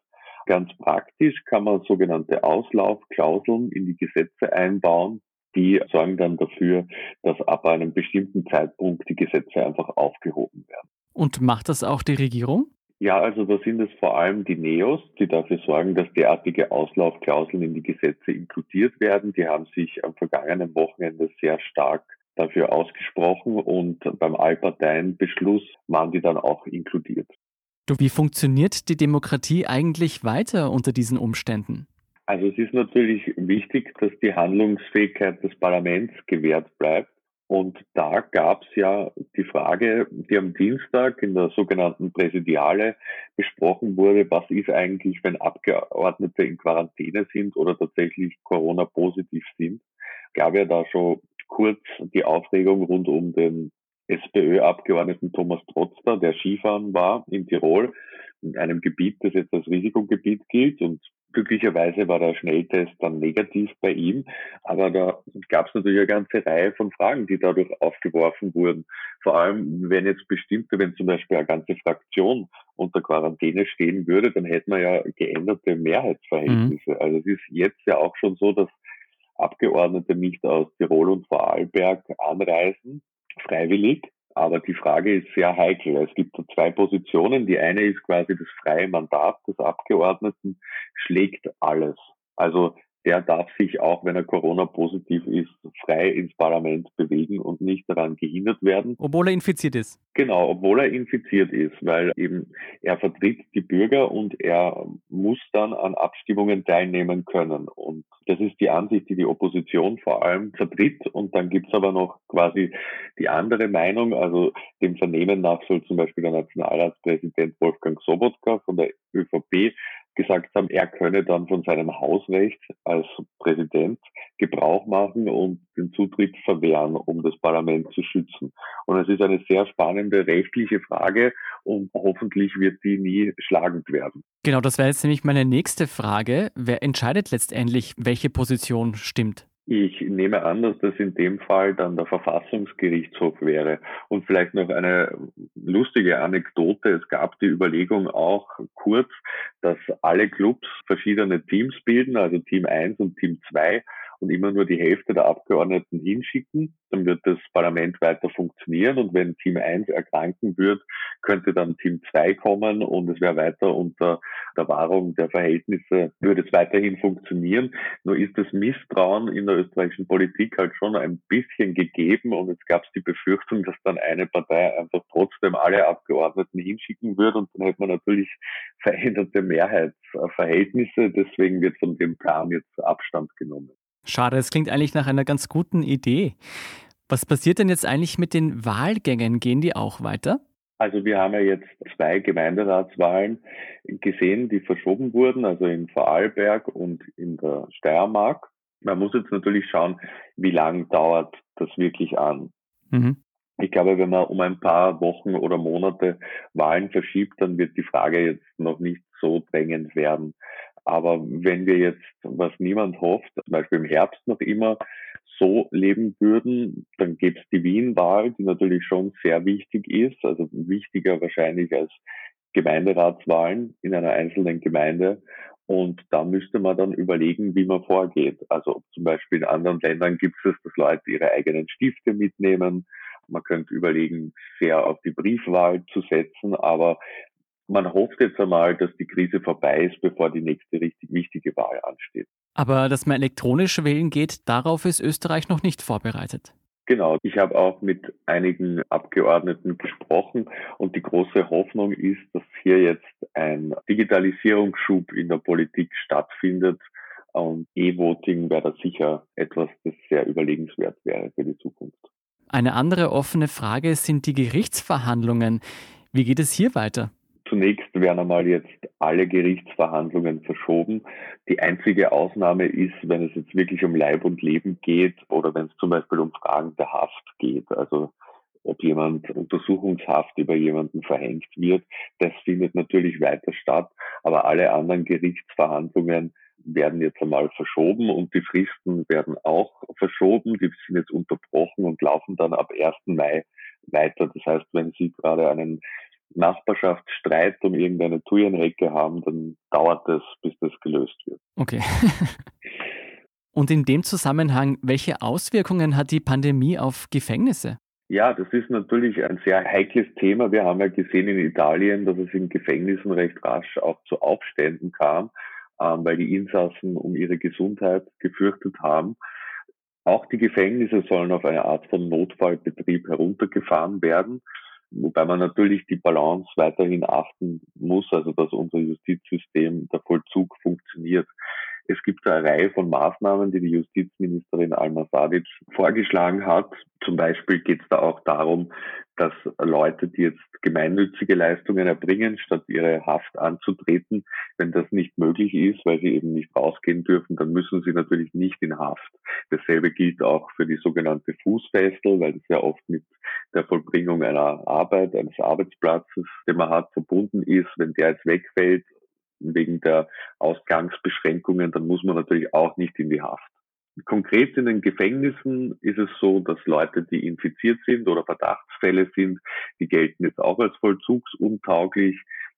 Ganz 0.47 0.71
praktisch 0.79 1.45
kann 1.45 1.65
man 1.65 1.83
sogenannte 1.83 2.43
Auslaufklauseln 2.45 3.71
in 3.71 3.87
die 3.87 3.97
Gesetze 3.97 4.53
einbauen. 4.53 5.21
Die 5.55 5.81
sorgen 5.91 6.17
dann 6.17 6.37
dafür, 6.37 6.87
dass 7.23 7.41
ab 7.43 7.67
einem 7.67 7.93
bestimmten 7.93 8.47
Zeitpunkt 8.47 9.09
die 9.09 9.17
Gesetze 9.17 9.67
einfach 9.67 9.89
aufgehoben 9.97 10.65
werden. 10.69 10.89
Und 11.13 11.41
macht 11.41 11.69
das 11.69 11.83
auch 11.83 12.03
die 12.03 12.15
Regierung? 12.15 12.67
Ja, 13.01 13.21
also 13.21 13.45
da 13.45 13.59
sind 13.65 13.81
es 13.81 13.91
vor 14.01 14.19
allem 14.19 14.45
die 14.45 14.57
NEOS, 14.57 15.01
die 15.21 15.29
dafür 15.29 15.59
sorgen, 15.59 15.95
dass 15.95 16.13
derartige 16.15 16.73
Auslaufklauseln 16.73 17.63
in 17.63 17.75
die 17.75 17.83
Gesetze 17.83 18.33
inkludiert 18.33 18.99
werden. 19.01 19.33
Die 19.33 19.47
haben 19.47 19.67
sich 19.75 20.05
am 20.05 20.15
vergangenen 20.15 20.75
Wochenende 20.75 21.31
sehr 21.41 21.61
stark 21.61 22.03
dafür 22.35 22.73
ausgesprochen 22.73 23.55
und 23.55 24.01
beim 24.19 24.35
Allparteienbeschluss 24.35 25.63
waren 25.87 26.11
die 26.11 26.21
dann 26.21 26.37
auch 26.37 26.67
inkludiert. 26.67 27.29
Wie 27.99 28.09
funktioniert 28.09 28.89
die 28.89 28.97
Demokratie 28.97 29.67
eigentlich 29.67 30.25
weiter 30.25 30.71
unter 30.71 30.93
diesen 30.93 31.19
Umständen? 31.19 31.87
Also 32.27 32.47
es 32.49 32.59
ist 32.59 32.75
natürlich 32.75 33.33
wichtig, 33.37 33.95
dass 34.01 34.11
die 34.23 34.35
Handlungsfähigkeit 34.35 35.43
des 35.43 35.55
Parlaments 35.59 36.13
gewährt 36.27 36.77
bleibt. 36.79 37.11
Und 37.49 37.83
da 37.95 38.21
gab 38.21 38.63
es 38.63 38.69
ja 38.77 39.11
die 39.35 39.45
Frage, 39.45 40.07
die 40.11 40.37
am 40.37 40.53
Dienstag 40.53 41.23
in 41.23 41.35
der 41.35 41.49
sogenannten 41.57 42.13
Präsidiale 42.13 42.95
besprochen 43.37 43.97
wurde, 43.97 44.31
was 44.31 44.45
ist 44.51 44.69
eigentlich, 44.69 45.25
wenn 45.25 45.41
Abgeordnete 45.41 46.43
in 46.45 46.59
Quarantäne 46.59 47.27
sind 47.33 47.57
oder 47.57 47.77
tatsächlich 47.77 48.37
Corona-positiv 48.45 49.45
sind. 49.57 49.81
Gab 50.35 50.55
ja 50.55 50.67
da 50.67 50.85
schon 50.93 51.23
kurz 51.47 51.81
die 51.99 52.23
Aufregung 52.23 52.83
rund 52.83 53.09
um 53.09 53.33
den 53.33 53.73
SPÖ-Abgeordneten 54.09 55.33
Thomas 55.33 55.61
Trotzter, 55.73 56.17
der 56.17 56.35
Skifahren 56.35 56.93
war 56.95 57.25
in 57.31 57.47
Tirol, 57.47 57.93
in 58.43 58.57
einem 58.57 58.81
Gebiet, 58.81 59.17
das 59.21 59.35
jetzt 59.35 59.53
als 59.53 59.67
Risikogebiet 59.67 60.43
gilt. 60.49 60.81
Und 60.81 61.01
glücklicherweise 61.33 62.09
war 62.09 62.19
der 62.19 62.35
Schnelltest 62.35 62.93
dann 63.01 63.19
negativ 63.19 63.71
bei 63.81 63.93
ihm. 63.93 64.25
Aber 64.63 64.91
da 64.91 65.23
gab 65.49 65.69
es 65.69 65.75
natürlich 65.75 65.99
eine 65.99 66.07
ganze 66.07 66.45
Reihe 66.45 66.73
von 66.73 66.91
Fragen, 66.93 67.27
die 67.27 67.39
dadurch 67.39 67.69
aufgeworfen 67.81 68.55
wurden. 68.55 68.87
Vor 69.23 69.39
allem, 69.39 69.91
wenn 69.91 70.07
jetzt 70.07 70.27
bestimmte, 70.29 70.79
wenn 70.79 70.95
zum 70.95 71.07
Beispiel 71.07 71.37
eine 71.37 71.47
ganze 71.47 71.77
Fraktion 71.77 72.49
unter 72.77 73.03
Quarantäne 73.03 73.67
stehen 73.67 74.07
würde, 74.07 74.31
dann 74.31 74.45
hätten 74.45 74.71
wir 74.71 74.81
ja 74.81 75.03
geänderte 75.17 75.77
Mehrheitsverhältnisse. 75.77 76.93
Mhm. 76.93 76.97
Also 76.99 77.19
es 77.19 77.27
ist 77.27 77.43
jetzt 77.51 77.81
ja 77.87 77.99
auch 77.99 78.17
schon 78.17 78.37
so, 78.37 78.53
dass 78.53 78.69
Abgeordnete 79.37 80.15
nicht 80.15 80.45
aus 80.45 80.67
Tirol 80.79 81.11
und 81.11 81.27
Vorarlberg 81.29 82.05
anreisen, 82.19 83.03
freiwillig. 83.43 84.11
Aber 84.35 84.61
die 84.61 84.75
Frage 84.75 85.17
ist 85.17 85.35
sehr 85.35 85.57
heikel. 85.57 85.97
Es 85.97 86.15
gibt 86.15 86.37
so 86.37 86.45
zwei 86.55 86.71
Positionen. 86.71 87.47
Die 87.47 87.59
eine 87.59 87.83
ist 87.83 88.03
quasi 88.05 88.37
das 88.37 88.47
freie 88.63 88.87
Mandat 88.87 89.37
des 89.49 89.59
Abgeordneten 89.59 90.61
schlägt 90.95 91.49
alles. 91.61 91.97
Also 92.37 92.77
der 93.09 93.23
darf 93.23 93.49
sich 93.57 93.81
auch, 93.81 94.05
wenn 94.05 94.17
er 94.17 94.23
Corona-positiv 94.23 95.27
ist, 95.27 95.49
frei 95.87 96.11
ins 96.11 96.35
Parlament 96.37 96.95
bewegen 96.99 97.39
und 97.39 97.63
nicht 97.63 97.89
daran 97.89 98.17
gehindert 98.17 98.59
werden. 98.61 98.97
Obwohl 98.99 99.29
er 99.29 99.33
infiziert 99.33 99.77
ist. 99.77 99.99
Genau, 100.13 100.51
obwohl 100.51 100.81
er 100.81 100.93
infiziert 100.93 101.51
ist, 101.51 101.75
weil 101.81 102.13
eben 102.17 102.53
er 102.83 102.99
vertritt 102.99 103.39
die 103.55 103.63
Bürger 103.63 104.13
und 104.13 104.39
er 104.43 104.85
muss 105.09 105.39
dann 105.55 105.73
an 105.73 105.95
Abstimmungen 105.95 106.67
teilnehmen 106.67 107.25
können. 107.25 107.69
Und 107.69 108.05
das 108.27 108.39
ist 108.41 108.61
die 108.61 108.69
Ansicht, 108.69 109.09
die 109.09 109.17
die 109.17 109.25
Opposition 109.25 109.97
vor 109.97 110.23
allem 110.23 110.53
vertritt. 110.53 111.07
Und 111.07 111.35
dann 111.35 111.49
gibt's 111.49 111.73
aber 111.73 111.93
noch 111.93 112.19
quasi 112.29 112.75
die 113.19 113.31
andere 113.31 113.69
Meinung. 113.69 114.13
Also 114.13 114.53
dem 114.83 114.97
Vernehmen 114.97 115.41
nach 115.41 115.63
soll 115.67 115.83
zum 115.85 115.97
Beispiel 115.97 116.25
der 116.25 116.33
Nationalratspräsident 116.33 117.59
Wolfgang 117.59 117.99
Sobotka 118.03 118.59
von 118.67 118.77
der 118.77 118.91
ÖVP 119.15 119.73
gesagt 120.19 120.55
haben, 120.55 120.69
er 120.69 120.89
könne 120.89 121.25
dann 121.25 121.47
von 121.47 121.63
seinem 121.63 121.99
Hausrecht 121.99 122.61
als 122.85 123.07
Präsident 123.39 124.01
Gebrauch 124.37 124.87
machen 124.87 125.29
und 125.29 125.61
den 125.77 125.93
Zutritt 125.93 126.37
verwehren, 126.45 126.97
um 126.97 127.23
das 127.23 127.39
Parlament 127.41 127.93
zu 127.95 128.03
schützen. 128.03 128.53
Und 128.87 128.99
es 128.99 129.09
ist 129.09 129.23
eine 129.23 129.43
sehr 129.49 129.67
spannende 129.67 130.27
rechtliche 130.27 130.81
Frage 130.81 131.33
und 131.65 131.91
hoffentlich 131.95 132.53
wird 132.59 132.83
die 132.85 132.99
nie 132.99 133.33
schlagend 133.39 133.91
werden. 133.91 134.23
Genau, 134.45 134.61
das 134.61 134.77
wäre 134.77 134.89
jetzt 134.89 135.03
nämlich 135.05 135.25
meine 135.25 135.45
nächste 135.45 135.87
Frage. 135.87 136.51
Wer 136.55 136.83
entscheidet 136.83 137.31
letztendlich, 137.31 137.95
welche 137.97 138.29
Position 138.29 138.95
stimmt? 138.95 139.48
Ich 139.71 140.01
nehme 140.01 140.45
an, 140.45 140.63
dass 140.63 140.79
das 140.79 140.95
in 140.97 141.13
dem 141.13 141.39
Fall 141.41 141.75
dann 141.75 141.95
der 141.95 142.07
Verfassungsgerichtshof 142.07 143.35
wäre. 143.43 143.81
Und 144.09 144.25
vielleicht 144.25 144.55
noch 144.55 144.71
eine 144.71 145.15
lustige 145.57 146.21
Anekdote. 146.21 146.89
Es 146.89 147.07
gab 147.09 147.39
die 147.41 147.49
Überlegung 147.49 148.09
auch 148.09 148.49
kurz, 148.75 149.11
dass 149.61 149.77
alle 150.01 150.31
Clubs 150.31 150.67
verschiedene 150.87 151.45
Teams 151.45 151.75
bilden, 151.85 152.17
also 152.17 152.39
Team 152.39 152.65
1 152.65 152.99
und 152.99 153.19
Team 153.19 153.43
2 153.51 153.85
und 154.21 154.31
immer 154.31 154.53
nur 154.53 154.65
die 154.65 154.79
Hälfte 154.79 155.15
der 155.15 155.27
Abgeordneten 155.27 156.01
hinschicken, 156.01 156.75
dann 156.91 157.07
wird 157.07 157.21
das 157.25 157.39
Parlament 157.53 158.01
weiter 158.01 158.31
funktionieren 158.31 158.99
und 158.99 159.15
wenn 159.15 159.37
Team 159.37 159.57
1 159.57 159.89
erkranken 159.89 160.57
wird, 160.57 160.83
könnte 161.23 161.53
dann 161.53 161.77
Team 161.77 162.01
2 162.11 162.35
kommen 162.35 162.83
und 162.83 163.09
es 163.09 163.21
wäre 163.21 163.37
weiter 163.37 163.75
unter 163.75 164.21
der 164.57 164.69
Wahrung 164.69 165.15
der 165.15 165.31
Verhältnisse, 165.31 166.13
würde 166.21 166.43
es 166.43 166.53
weiterhin 166.53 166.99
funktionieren. 166.99 167.75
Nur 168.05 168.17
ist 168.17 168.37
das 168.37 168.53
Misstrauen 168.53 169.29
in 169.29 169.47
der 169.47 169.59
österreichischen 169.59 170.07
Politik 170.07 170.57
halt 170.59 170.75
schon 170.77 170.97
ein 170.97 171.21
bisschen 171.29 171.75
gegeben 171.75 172.33
und 172.33 172.51
es 172.51 172.59
gab 172.67 172.85
die 172.95 173.01
Befürchtung, 173.01 173.63
dass 173.65 173.77
dann 173.85 173.99
eine 173.99 174.27
Partei 174.27 174.79
einfach 174.79 175.03
trotzdem 175.11 175.55
alle 175.55 175.87
Abgeordneten 175.87 176.59
hinschicken 176.59 177.17
würde 177.17 177.39
und 177.39 177.51
dann 177.55 177.67
hätte 177.67 177.81
man 177.81 177.91
natürlich 177.91 178.29
veränderte 178.83 179.43
Mehrheitsverhältnisse. 179.43 181.11
Deswegen 181.11 181.61
wird 181.61 181.79
von 181.79 181.99
dem 181.99 182.17
Plan 182.17 182.51
jetzt 182.51 182.83
Abstand 182.83 183.35
genommen. 183.37 183.78
Schade, 184.09 184.39
es 184.39 184.51
klingt 184.51 184.71
eigentlich 184.71 184.95
nach 184.95 185.07
einer 185.07 185.25
ganz 185.25 185.49
guten 185.49 185.83
Idee. 185.83 186.35
Was 187.09 187.27
passiert 187.27 187.59
denn 187.59 187.69
jetzt 187.69 187.87
eigentlich 187.87 188.19
mit 188.19 188.33
den 188.33 188.65
Wahlgängen? 188.65 189.39
Gehen 189.39 189.61
die 189.61 189.77
auch 189.77 190.03
weiter? 190.03 190.41
Also 190.79 191.05
wir 191.05 191.19
haben 191.19 191.35
ja 191.35 191.41
jetzt 191.41 191.67
zwei 191.97 192.21
Gemeinderatswahlen 192.21 193.39
gesehen, 193.85 194.49
die 194.49 194.61
verschoben 194.61 195.13
wurden, 195.13 195.45
also 195.45 195.67
in 195.67 195.89
Vorarlberg 195.89 196.69
und 196.69 197.03
in 197.17 197.37
der 197.37 197.67
Steiermark. 197.71 198.49
Man 198.81 198.99
muss 198.99 199.13
jetzt 199.13 199.33
natürlich 199.33 199.69
schauen, 199.69 200.01
wie 200.37 200.53
lange 200.53 200.87
dauert 200.87 201.35
das 201.57 201.69
wirklich 201.77 202.19
an. 202.19 202.51
Mhm. 202.91 203.17
Ich 203.61 203.73
glaube, 203.73 203.99
wenn 203.99 204.11
man 204.11 204.27
um 204.27 204.41
ein 204.41 204.61
paar 204.61 205.01
Wochen 205.01 205.35
oder 205.35 205.59
Monate 205.59 206.19
Wahlen 206.55 206.91
verschiebt, 206.91 207.35
dann 207.39 207.59
wird 207.59 207.77
die 207.77 207.83
Frage 207.83 208.25
jetzt 208.25 208.47
noch 208.57 208.79
nicht 208.79 209.03
so 209.21 209.43
drängend 209.51 209.97
werden. 209.97 210.35
Aber 210.89 211.23
wenn 211.23 211.67
wir 211.67 211.77
jetzt, 211.77 212.03
was 212.23 212.51
niemand 212.59 212.99
hofft, 212.99 213.31
zum 213.35 213.53
Beispiel 213.53 213.81
im 213.81 213.85
Herbst 213.85 214.27
noch 214.27 214.41
immer 214.41 214.79
so 215.39 215.69
leben 215.71 216.17
würden, 216.19 216.87
dann 216.97 217.19
gäbe 217.19 217.39
es 217.39 217.45
die 217.53 217.63
Wien-Wahl, 217.63 218.33
die 218.39 218.45
natürlich 218.45 218.85
schon 218.85 219.13
sehr 219.23 219.45
wichtig 219.45 219.87
ist, 219.87 220.17
also 220.25 220.49
wichtiger 220.51 221.21
wahrscheinlich 221.21 221.75
als 221.75 221.93
Gemeinderatswahlen 222.55 223.77
in 223.83 223.95
einer 223.95 224.13
einzelnen 224.13 224.61
Gemeinde. 224.61 225.23
Und 225.67 226.01
da 226.09 226.25
müsste 226.25 226.59
man 226.59 226.79
dann 226.79 226.95
überlegen, 226.95 227.55
wie 227.55 227.67
man 227.67 227.85
vorgeht. 227.85 228.41
Also 228.49 228.83
zum 228.95 229.05
Beispiel 229.05 229.41
in 229.41 229.45
anderen 229.45 229.81
Ländern 229.81 230.17
gibt 230.17 230.37
es, 230.43 230.55
dass 230.65 230.73
Leute 230.77 231.11
ihre 231.11 231.31
eigenen 231.33 231.69
Stifte 231.69 232.15
mitnehmen. 232.15 232.87
Man 233.29 233.43
könnte 233.43 233.75
überlegen, 233.75 234.33
sehr 234.59 234.87
auf 234.87 234.99
die 235.05 235.11
Briefwahl 235.11 235.85
zu 235.93 236.01
setzen, 236.09 236.55
aber 236.55 236.99
man 237.69 237.93
hofft 237.93 238.21
jetzt 238.21 238.41
einmal, 238.41 238.77
dass 238.77 238.91
die 238.99 239.07
Krise 239.07 239.41
vorbei 239.41 239.85
ist, 239.85 240.01
bevor 240.01 240.31
die 240.31 240.41
nächste 240.41 240.81
richtig 240.81 241.13
wichtige 241.13 241.55
Wahl 241.57 241.81
ansteht. 241.83 242.27
Aber 242.55 242.89
dass 242.89 243.07
man 243.07 243.17
elektronisch 243.17 243.83
wählen 243.85 244.11
geht, 244.11 244.49
darauf 244.49 244.85
ist 244.85 245.01
Österreich 245.01 245.49
noch 245.49 245.63
nicht 245.63 245.83
vorbereitet. 245.83 246.55
Genau, 246.87 247.19
ich 247.23 247.37
habe 247.37 247.55
auch 247.55 247.83
mit 247.83 248.15
einigen 248.25 248.81
Abgeordneten 248.89 249.77
gesprochen 249.77 250.49
und 250.79 250.97
die 250.97 251.03
große 251.03 251.51
Hoffnung 251.51 251.93
ist, 251.93 252.23
dass 252.33 252.43
hier 252.63 252.81
jetzt 252.81 253.05
ein 253.35 253.75
Digitalisierungsschub 253.91 255.13
in 255.13 255.29
der 255.29 255.37
Politik 255.37 255.95
stattfindet 255.95 256.81
und 257.33 257.69
E-Voting 257.75 258.49
wäre 258.49 258.63
da 258.63 258.75
sicher 258.83 259.27
etwas, 259.37 259.69
das 259.85 259.93
sehr 260.09 260.27
überlegenswert 260.27 260.97
wäre 261.05 261.31
für 261.35 261.45
die 261.45 261.59
Zukunft. 261.59 261.99
Eine 262.49 262.73
andere 262.73 263.13
offene 263.13 263.49
Frage 263.49 263.95
sind 263.95 264.25
die 264.25 264.33
Gerichtsverhandlungen. 264.33 265.61
Wie 266.13 266.25
geht 266.25 266.41
es 266.41 266.53
hier 266.53 266.75
weiter? 266.75 267.11
Zunächst 267.49 267.89
werden 267.95 268.19
einmal 268.19 268.47
jetzt 268.47 268.69
alle 268.99 269.27
Gerichtsverhandlungen 269.27 270.43
verschoben. 270.43 271.03
Die 271.49 271.61
einzige 271.61 272.13
Ausnahme 272.13 272.67
ist, 272.67 272.95
wenn 273.03 273.25
es 273.25 273.35
jetzt 273.35 273.55
wirklich 273.55 273.85
um 273.85 273.95
Leib 273.95 274.25
und 274.25 274.43
Leben 274.43 274.79
geht 274.83 275.17
oder 275.29 275.55
wenn 275.55 275.67
es 275.67 275.77
zum 275.79 275.91
Beispiel 275.91 276.19
um 276.19 276.33
Fragen 276.33 276.77
der 276.77 276.93
Haft 276.93 277.25
geht. 277.39 277.71
Also 277.71 278.13
ob 278.65 278.83
jemand 278.83 279.31
Untersuchungshaft 279.31 280.37
über 280.37 280.55
jemanden 280.55 281.03
verhängt 281.03 281.47
wird. 281.57 281.85
Das 282.19 282.33
findet 282.45 282.75
natürlich 282.75 283.21
weiter 283.21 283.53
statt. 283.53 283.91
Aber 284.23 284.45
alle 284.45 284.73
anderen 284.73 285.05
Gerichtsverhandlungen 285.05 286.35
werden 286.65 287.01
jetzt 287.01 287.23
einmal 287.23 287.49
verschoben 287.57 288.11
und 288.11 288.35
die 288.35 288.43
Fristen 288.43 289.07
werden 289.09 289.37
auch 289.45 289.73
verschoben. 289.97 290.55
Die 290.59 290.71
sind 290.87 290.97
jetzt 290.97 291.11
unterbrochen 291.11 291.85
und 291.85 292.03
laufen 292.03 292.37
dann 292.37 292.53
ab 292.53 292.71
1. 292.79 292.95
Mai 293.07 293.45
weiter. 293.87 294.31
Das 294.35 294.45
heißt, 294.45 294.67
wenn 294.73 294.93
Sie 294.99 295.13
gerade 295.13 295.49
einen 295.49 295.81
Nachbarschaftsstreit 296.35 297.57
um 297.63 297.75
irgendeine 297.75 298.23
Thujenhecke 298.23 298.91
haben, 298.91 299.23
dann 299.23 299.57
dauert 299.71 300.09
es, 300.09 300.23
bis 300.43 300.55
das 300.61 300.73
gelöst 300.81 301.17
wird. 301.27 301.41
Okay. 301.57 301.81
Und 303.53 303.71
in 303.71 303.85
dem 303.85 304.05
Zusammenhang, 304.05 304.79
welche 304.83 305.21
Auswirkungen 305.21 305.97
hat 305.97 306.13
die 306.13 306.21
Pandemie 306.21 306.79
auf 306.79 307.07
Gefängnisse? 307.11 307.79
Ja, 308.09 308.33
das 308.33 308.49
ist 308.53 308.71
natürlich 308.71 309.23
ein 309.23 309.41
sehr 309.45 309.65
heikles 309.65 310.07
Thema. 310.15 310.51
Wir 310.51 310.65
haben 310.65 310.81
ja 310.81 310.89
gesehen 310.89 311.29
in 311.29 311.39
Italien, 311.41 312.07
dass 312.07 312.17
es 312.17 312.33
in 312.33 312.49
Gefängnissen 312.49 313.13
recht 313.13 313.37
rasch 313.45 313.77
auch 313.79 314.03
zu 314.05 314.21
Aufständen 314.23 314.93
kam, 314.93 315.31
ähm, 315.81 316.05
weil 316.05 316.17
die 316.17 316.35
Insassen 316.35 316.97
um 316.97 317.17
ihre 317.17 317.37
Gesundheit 317.37 318.07
gefürchtet 318.19 318.77
haben. 318.81 319.17
Auch 320.05 320.25
die 320.27 320.39
Gefängnisse 320.39 321.05
sollen 321.07 321.33
auf 321.33 321.45
eine 321.45 321.67
Art 321.67 321.87
von 321.89 322.09
Notfallbetrieb 322.09 323.09
heruntergefahren 323.09 324.01
werden. 324.01 324.41
Wobei 324.91 325.25
man 325.25 325.39
natürlich 325.39 325.87
die 325.87 325.97
Balance 325.97 326.49
weiterhin 326.57 327.05
achten 327.05 327.61
muss, 327.75 328.07
also 328.11 328.33
dass 328.33 328.53
unser 328.53 328.79
Justizsystem, 328.79 329.89
der 329.93 330.01
Vollzug 330.01 330.57
funktioniert. 330.63 331.29
Es 331.91 332.03
gibt 332.03 332.27
eine 332.27 332.47
Reihe 332.47 332.71
von 332.71 332.91
Maßnahmen, 332.91 333.51
die 333.51 333.61
die 333.61 333.71
Justizministerin 333.71 334.75
Alma 334.75 335.09
Sadic 335.11 335.47
vorgeschlagen 335.75 336.45
hat. 336.45 336.71
Zum 337.03 337.17
Beispiel 337.17 337.61
geht 337.61 337.81
es 337.81 337.89
da 337.89 337.99
auch 338.01 338.21
darum, 338.25 338.71
dass 339.17 339.33
Leute, 339.59 340.07
die 340.07 340.23
jetzt 340.23 340.39
gemeinnützige 340.61 341.35
Leistungen 341.35 341.87
erbringen, 341.87 342.39
statt 342.39 342.65
ihre 342.69 343.07
Haft 343.07 343.39
anzutreten, 343.39 344.25
wenn 344.59 344.71
das 344.71 344.85
nicht 344.91 345.17
möglich 345.17 345.55
ist, 345.55 345.85
weil 345.87 345.99
sie 346.01 346.15
eben 346.15 346.35
nicht 346.35 346.55
rausgehen 346.55 347.05
dürfen, 347.05 347.37
dann 347.37 347.53
müssen 347.53 347.83
sie 347.83 347.93
natürlich 347.93 348.35
nicht 348.35 348.61
in 348.61 348.79
Haft. 348.79 349.11
Dasselbe 349.49 349.91
gilt 349.91 350.23
auch 350.23 350.51
für 350.57 350.67
die 350.67 350.79
sogenannte 350.83 351.35
Fußfessel, 351.43 352.21
weil 352.21 352.35
das 352.35 352.43
ja 352.51 352.63
oft 352.63 352.83
mit 352.89 353.03
der 353.55 353.65
Vollbringung 353.65 354.23
einer 354.23 354.63
Arbeit, 354.67 355.17
eines 355.17 355.39
Arbeitsplatzes, 355.39 356.27
den 356.47 356.57
man 356.57 356.69
hat, 356.69 356.93
verbunden 356.93 357.43
ist. 357.43 357.71
Wenn 357.77 357.95
der 357.95 358.11
jetzt 358.11 358.27
wegfällt 358.27 358.85
wegen 359.41 359.81
der 359.81 360.09
Ausgangsbeschränkungen, 360.39 361.73
dann 361.73 361.87
muss 361.87 362.03
man 362.03 362.17
natürlich 362.17 362.53
auch 362.55 362.77
nicht 362.77 362.99
in 362.99 363.11
die 363.11 363.23
Haft. 363.23 363.49
Konkret 364.05 364.57
in 364.57 364.67
den 364.67 364.81
Gefängnissen 364.81 365.79
ist 365.81 365.99
es 365.99 366.09
so, 366.21 366.41
dass 366.41 366.59
Leute, 366.67 367.03
die 367.03 367.27
infiziert 367.27 367.79
sind 367.87 368.09
oder 368.09 368.25
Verdachtsfälle 368.25 369.11
sind, 369.15 369.41
die 369.81 369.89
gelten 369.89 370.25
jetzt 370.25 370.39
auch 370.39 370.59
als 370.59 370.77
vollzugsuntauglich. 370.77 372.17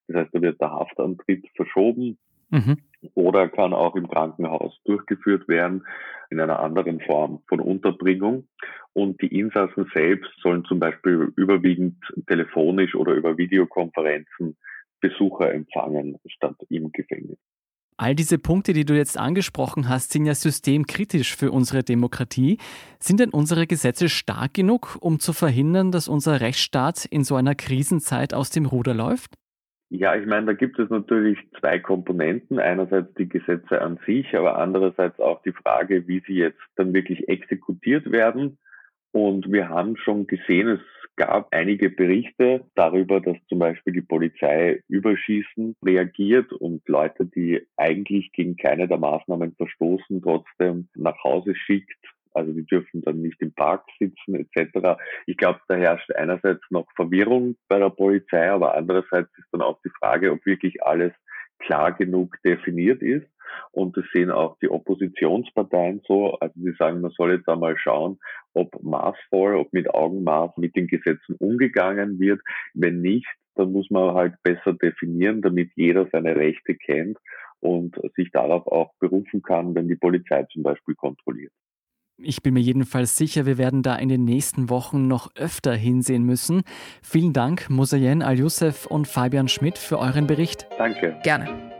Das 0.08 0.16
heißt, 0.16 0.34
da 0.34 0.42
wird 0.42 0.60
der 0.60 0.72
Haftantritt 0.72 1.46
verschoben 1.54 2.18
mhm. 2.50 2.78
oder 3.14 3.48
kann 3.48 3.72
auch 3.72 3.96
im 3.96 4.08
Krankenhaus 4.08 4.78
durchgeführt 4.84 5.48
werden 5.48 5.86
in 6.30 6.40
einer 6.40 6.60
anderen 6.60 7.00
Form 7.00 7.42
von 7.48 7.60
Unterbringung. 7.60 8.48
Und 8.92 9.22
die 9.22 9.38
Insassen 9.38 9.90
selbst 9.94 10.30
sollen 10.42 10.64
zum 10.64 10.80
Beispiel 10.80 11.32
überwiegend 11.36 11.96
telefonisch 12.26 12.94
oder 12.94 13.14
über 13.14 13.38
Videokonferenzen 13.38 14.56
Besucher 15.00 15.52
empfangen 15.52 16.18
statt 16.26 16.56
im 16.68 16.92
Gefängnis. 16.92 17.38
All 17.96 18.14
diese 18.14 18.38
Punkte, 18.38 18.72
die 18.72 18.86
du 18.86 18.94
jetzt 18.94 19.18
angesprochen 19.18 19.90
hast, 19.90 20.12
sind 20.12 20.24
ja 20.24 20.34
systemkritisch 20.34 21.36
für 21.36 21.50
unsere 21.50 21.82
Demokratie. 21.82 22.56
Sind 22.98 23.20
denn 23.20 23.28
unsere 23.28 23.66
Gesetze 23.66 24.08
stark 24.08 24.54
genug, 24.54 24.96
um 25.02 25.20
zu 25.20 25.34
verhindern, 25.34 25.92
dass 25.92 26.08
unser 26.08 26.40
Rechtsstaat 26.40 27.04
in 27.04 27.24
so 27.24 27.36
einer 27.36 27.54
Krisenzeit 27.54 28.32
aus 28.32 28.48
dem 28.48 28.64
Ruder 28.64 28.94
läuft? 28.94 29.34
Ja, 29.90 30.14
ich 30.14 30.24
meine, 30.24 30.46
da 30.46 30.52
gibt 30.54 30.78
es 30.78 30.88
natürlich 30.88 31.36
zwei 31.58 31.78
Komponenten. 31.78 32.58
Einerseits 32.58 33.12
die 33.18 33.28
Gesetze 33.28 33.82
an 33.82 33.98
sich, 34.06 34.34
aber 34.34 34.56
andererseits 34.56 35.20
auch 35.20 35.42
die 35.42 35.52
Frage, 35.52 36.08
wie 36.08 36.22
sie 36.26 36.36
jetzt 36.36 36.62
dann 36.76 36.94
wirklich 36.94 37.28
exekutiert 37.28 38.10
werden. 38.10 38.56
Und 39.12 39.52
wir 39.52 39.68
haben 39.68 39.98
schon 39.98 40.26
gesehen, 40.26 40.68
es 40.68 40.80
gab 41.20 41.48
einige 41.50 41.90
Berichte 41.90 42.64
darüber, 42.74 43.20
dass 43.20 43.36
zum 43.50 43.58
Beispiel 43.58 43.92
die 43.92 44.00
Polizei 44.00 44.82
überschießen 44.88 45.76
reagiert 45.84 46.50
und 46.50 46.80
Leute, 46.88 47.26
die 47.26 47.60
eigentlich 47.76 48.32
gegen 48.32 48.56
keine 48.56 48.88
der 48.88 48.96
Maßnahmen 48.96 49.54
verstoßen, 49.54 50.22
trotzdem 50.22 50.88
nach 50.94 51.22
Hause 51.22 51.54
schickt. 51.54 51.98
Also 52.32 52.52
die 52.52 52.64
dürfen 52.64 53.02
dann 53.02 53.20
nicht 53.20 53.38
im 53.42 53.52
Park 53.52 53.84
sitzen 53.98 54.34
etc. 54.34 54.98
Ich 55.26 55.36
glaube, 55.36 55.60
da 55.68 55.74
herrscht 55.74 56.10
einerseits 56.12 56.62
noch 56.70 56.86
Verwirrung 56.96 57.56
bei 57.68 57.78
der 57.78 57.90
Polizei, 57.90 58.50
aber 58.50 58.74
andererseits 58.74 59.28
ist 59.36 59.48
dann 59.52 59.60
auch 59.60 59.78
die 59.84 59.92
Frage, 59.98 60.32
ob 60.32 60.46
wirklich 60.46 60.82
alles 60.82 61.12
klar 61.58 61.92
genug 61.92 62.34
definiert 62.46 63.02
ist. 63.02 63.26
Und 63.72 63.96
das 63.96 64.04
sehen 64.12 64.30
auch 64.30 64.58
die 64.60 64.70
Oppositionsparteien 64.70 66.02
so. 66.06 66.38
Also 66.38 66.54
sie 66.56 66.72
sagen, 66.78 67.00
man 67.00 67.12
soll 67.12 67.32
jetzt 67.32 67.48
einmal 67.48 67.76
schauen, 67.78 68.18
ob 68.54 68.82
maßvoll, 68.82 69.56
ob 69.56 69.72
mit 69.72 69.92
Augenmaß 69.92 70.56
mit 70.56 70.76
den 70.76 70.86
Gesetzen 70.86 71.36
umgegangen 71.38 72.18
wird. 72.18 72.40
Wenn 72.74 73.00
nicht, 73.00 73.28
dann 73.54 73.72
muss 73.72 73.90
man 73.90 74.14
halt 74.14 74.34
besser 74.42 74.72
definieren, 74.74 75.42
damit 75.42 75.70
jeder 75.74 76.08
seine 76.10 76.36
Rechte 76.36 76.74
kennt 76.74 77.18
und 77.60 77.96
sich 78.16 78.30
darauf 78.32 78.66
auch 78.66 78.92
berufen 78.98 79.42
kann, 79.42 79.74
wenn 79.74 79.88
die 79.88 79.96
Polizei 79.96 80.44
zum 80.52 80.62
Beispiel 80.62 80.94
kontrolliert. 80.94 81.52
Ich 82.22 82.42
bin 82.42 82.54
mir 82.54 82.60
jedenfalls 82.60 83.16
sicher, 83.16 83.46
wir 83.46 83.56
werden 83.56 83.82
da 83.82 83.96
in 83.96 84.10
den 84.10 84.24
nächsten 84.24 84.68
Wochen 84.68 85.08
noch 85.08 85.34
öfter 85.36 85.74
hinsehen 85.74 86.24
müssen. 86.24 86.62
Vielen 87.02 87.32
Dank, 87.32 87.70
Mosayen 87.70 88.22
Al-Youssef 88.22 88.86
und 88.86 89.08
Fabian 89.08 89.48
Schmidt, 89.48 89.78
für 89.78 89.98
euren 89.98 90.26
Bericht. 90.26 90.66
Danke. 90.76 91.16
Gerne. 91.22 91.79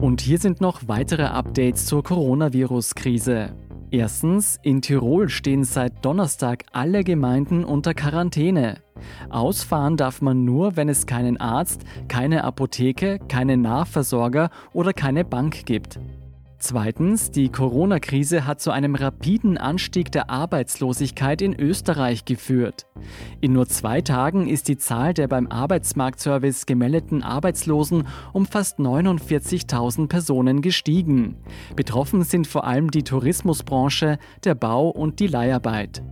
Und 0.00 0.20
hier 0.20 0.38
sind 0.38 0.60
noch 0.60 0.88
weitere 0.88 1.22
Updates 1.22 1.86
zur 1.86 2.02
Coronavirus-Krise. 2.02 3.54
Erstens, 3.90 4.58
in 4.62 4.82
Tirol 4.82 5.30
stehen 5.30 5.64
seit 5.64 6.04
Donnerstag 6.04 6.64
alle 6.72 7.02
Gemeinden 7.02 7.64
unter 7.64 7.94
Quarantäne. 7.94 8.82
Ausfahren 9.30 9.96
darf 9.96 10.20
man 10.20 10.44
nur, 10.44 10.76
wenn 10.76 10.90
es 10.90 11.06
keinen 11.06 11.38
Arzt, 11.38 11.82
keine 12.08 12.44
Apotheke, 12.44 13.18
keine 13.28 13.56
Nahversorger 13.56 14.50
oder 14.74 14.92
keine 14.92 15.24
Bank 15.24 15.64
gibt. 15.64 15.98
Zweitens, 16.58 17.30
die 17.30 17.50
Corona-Krise 17.50 18.46
hat 18.46 18.60
zu 18.60 18.70
einem 18.70 18.94
rapiden 18.94 19.58
Anstieg 19.58 20.10
der 20.10 20.30
Arbeitslosigkeit 20.30 21.42
in 21.42 21.58
Österreich 21.58 22.24
geführt. 22.24 22.86
In 23.42 23.52
nur 23.52 23.66
zwei 23.66 24.00
Tagen 24.00 24.48
ist 24.48 24.68
die 24.68 24.78
Zahl 24.78 25.12
der 25.12 25.28
beim 25.28 25.48
Arbeitsmarktservice 25.48 26.64
gemeldeten 26.64 27.22
Arbeitslosen 27.22 28.08
um 28.32 28.46
fast 28.46 28.78
49.000 28.78 30.08
Personen 30.08 30.62
gestiegen. 30.62 31.36
Betroffen 31.76 32.22
sind 32.22 32.46
vor 32.46 32.64
allem 32.64 32.90
die 32.90 33.04
Tourismusbranche, 33.04 34.18
der 34.44 34.54
Bau 34.54 34.88
und 34.88 35.20
die 35.20 35.26
Leiharbeit. 35.26 36.02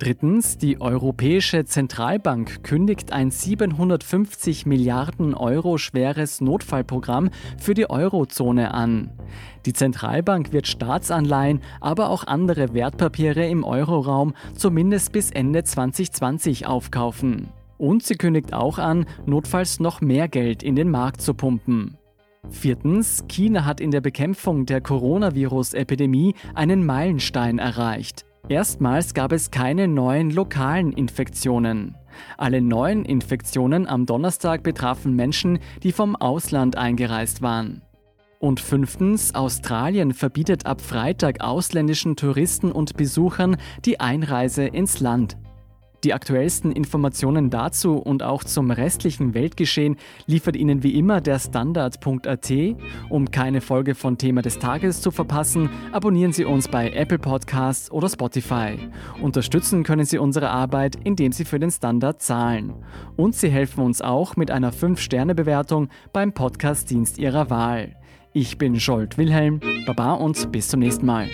Drittens, 0.00 0.58
die 0.58 0.80
Europäische 0.80 1.64
Zentralbank 1.66 2.64
kündigt 2.64 3.12
ein 3.12 3.30
750 3.30 4.66
Milliarden 4.66 5.34
Euro 5.34 5.78
schweres 5.78 6.40
Notfallprogramm 6.40 7.30
für 7.58 7.74
die 7.74 7.88
Eurozone 7.88 8.74
an. 8.74 9.12
Die 9.66 9.72
Zentralbank 9.72 10.52
wird 10.52 10.66
Staatsanleihen, 10.66 11.60
aber 11.80 12.10
auch 12.10 12.26
andere 12.26 12.74
Wertpapiere 12.74 13.46
im 13.46 13.62
Euroraum 13.62 14.34
zumindest 14.56 15.12
bis 15.12 15.30
Ende 15.30 15.62
2020 15.62 16.66
aufkaufen. 16.66 17.48
Und 17.78 18.02
sie 18.02 18.16
kündigt 18.16 18.52
auch 18.52 18.78
an, 18.78 19.06
notfalls 19.26 19.78
noch 19.78 20.00
mehr 20.00 20.26
Geld 20.26 20.64
in 20.64 20.74
den 20.74 20.90
Markt 20.90 21.20
zu 21.20 21.34
pumpen. 21.34 21.96
Viertens, 22.50 23.24
China 23.28 23.64
hat 23.64 23.80
in 23.80 23.92
der 23.92 24.00
Bekämpfung 24.00 24.66
der 24.66 24.80
Coronavirus-Epidemie 24.80 26.34
einen 26.54 26.84
Meilenstein 26.84 27.58
erreicht. 27.58 28.26
Erstmals 28.48 29.14
gab 29.14 29.32
es 29.32 29.50
keine 29.50 29.88
neuen 29.88 30.30
lokalen 30.30 30.92
Infektionen. 30.92 31.96
Alle 32.36 32.60
neuen 32.60 33.06
Infektionen 33.06 33.88
am 33.88 34.04
Donnerstag 34.04 34.62
betrafen 34.62 35.16
Menschen, 35.16 35.60
die 35.82 35.92
vom 35.92 36.14
Ausland 36.14 36.76
eingereist 36.76 37.40
waren. 37.40 37.80
Und 38.38 38.60
fünftens, 38.60 39.34
Australien 39.34 40.12
verbietet 40.12 40.66
ab 40.66 40.82
Freitag 40.82 41.40
ausländischen 41.40 42.16
Touristen 42.16 42.70
und 42.70 42.98
Besuchern 42.98 43.56
die 43.86 44.00
Einreise 44.00 44.64
ins 44.64 45.00
Land. 45.00 45.38
Die 46.04 46.12
aktuellsten 46.12 46.70
Informationen 46.70 47.48
dazu 47.48 47.96
und 47.96 48.22
auch 48.22 48.44
zum 48.44 48.70
restlichen 48.70 49.32
Weltgeschehen 49.32 49.96
liefert 50.26 50.54
Ihnen 50.54 50.82
wie 50.82 50.98
immer 50.98 51.22
der 51.22 51.38
Standard.at. 51.38 52.52
Um 53.08 53.30
keine 53.30 53.62
Folge 53.62 53.94
von 53.94 54.18
Thema 54.18 54.42
des 54.42 54.58
Tages 54.58 55.00
zu 55.00 55.10
verpassen, 55.10 55.70
abonnieren 55.92 56.34
Sie 56.34 56.44
uns 56.44 56.68
bei 56.68 56.90
Apple 56.90 57.18
Podcasts 57.18 57.90
oder 57.90 58.10
Spotify. 58.10 58.76
Unterstützen 59.22 59.82
können 59.82 60.04
Sie 60.04 60.18
unsere 60.18 60.50
Arbeit, 60.50 60.96
indem 61.04 61.32
Sie 61.32 61.46
für 61.46 61.58
den 61.58 61.70
Standard 61.70 62.20
zahlen. 62.20 62.74
Und 63.16 63.34
Sie 63.34 63.48
helfen 63.48 63.82
uns 63.82 64.02
auch 64.02 64.36
mit 64.36 64.50
einer 64.50 64.74
5-Sterne-Bewertung 64.74 65.88
beim 66.12 66.34
Podcast-Dienst 66.34 67.16
Ihrer 67.16 67.48
Wahl. 67.48 67.96
Ich 68.34 68.58
bin 68.58 68.78
Scholt 68.78 69.16
Wilhelm, 69.16 69.60
Baba 69.86 70.12
und 70.14 70.52
bis 70.52 70.68
zum 70.68 70.80
nächsten 70.80 71.06
Mal. 71.06 71.30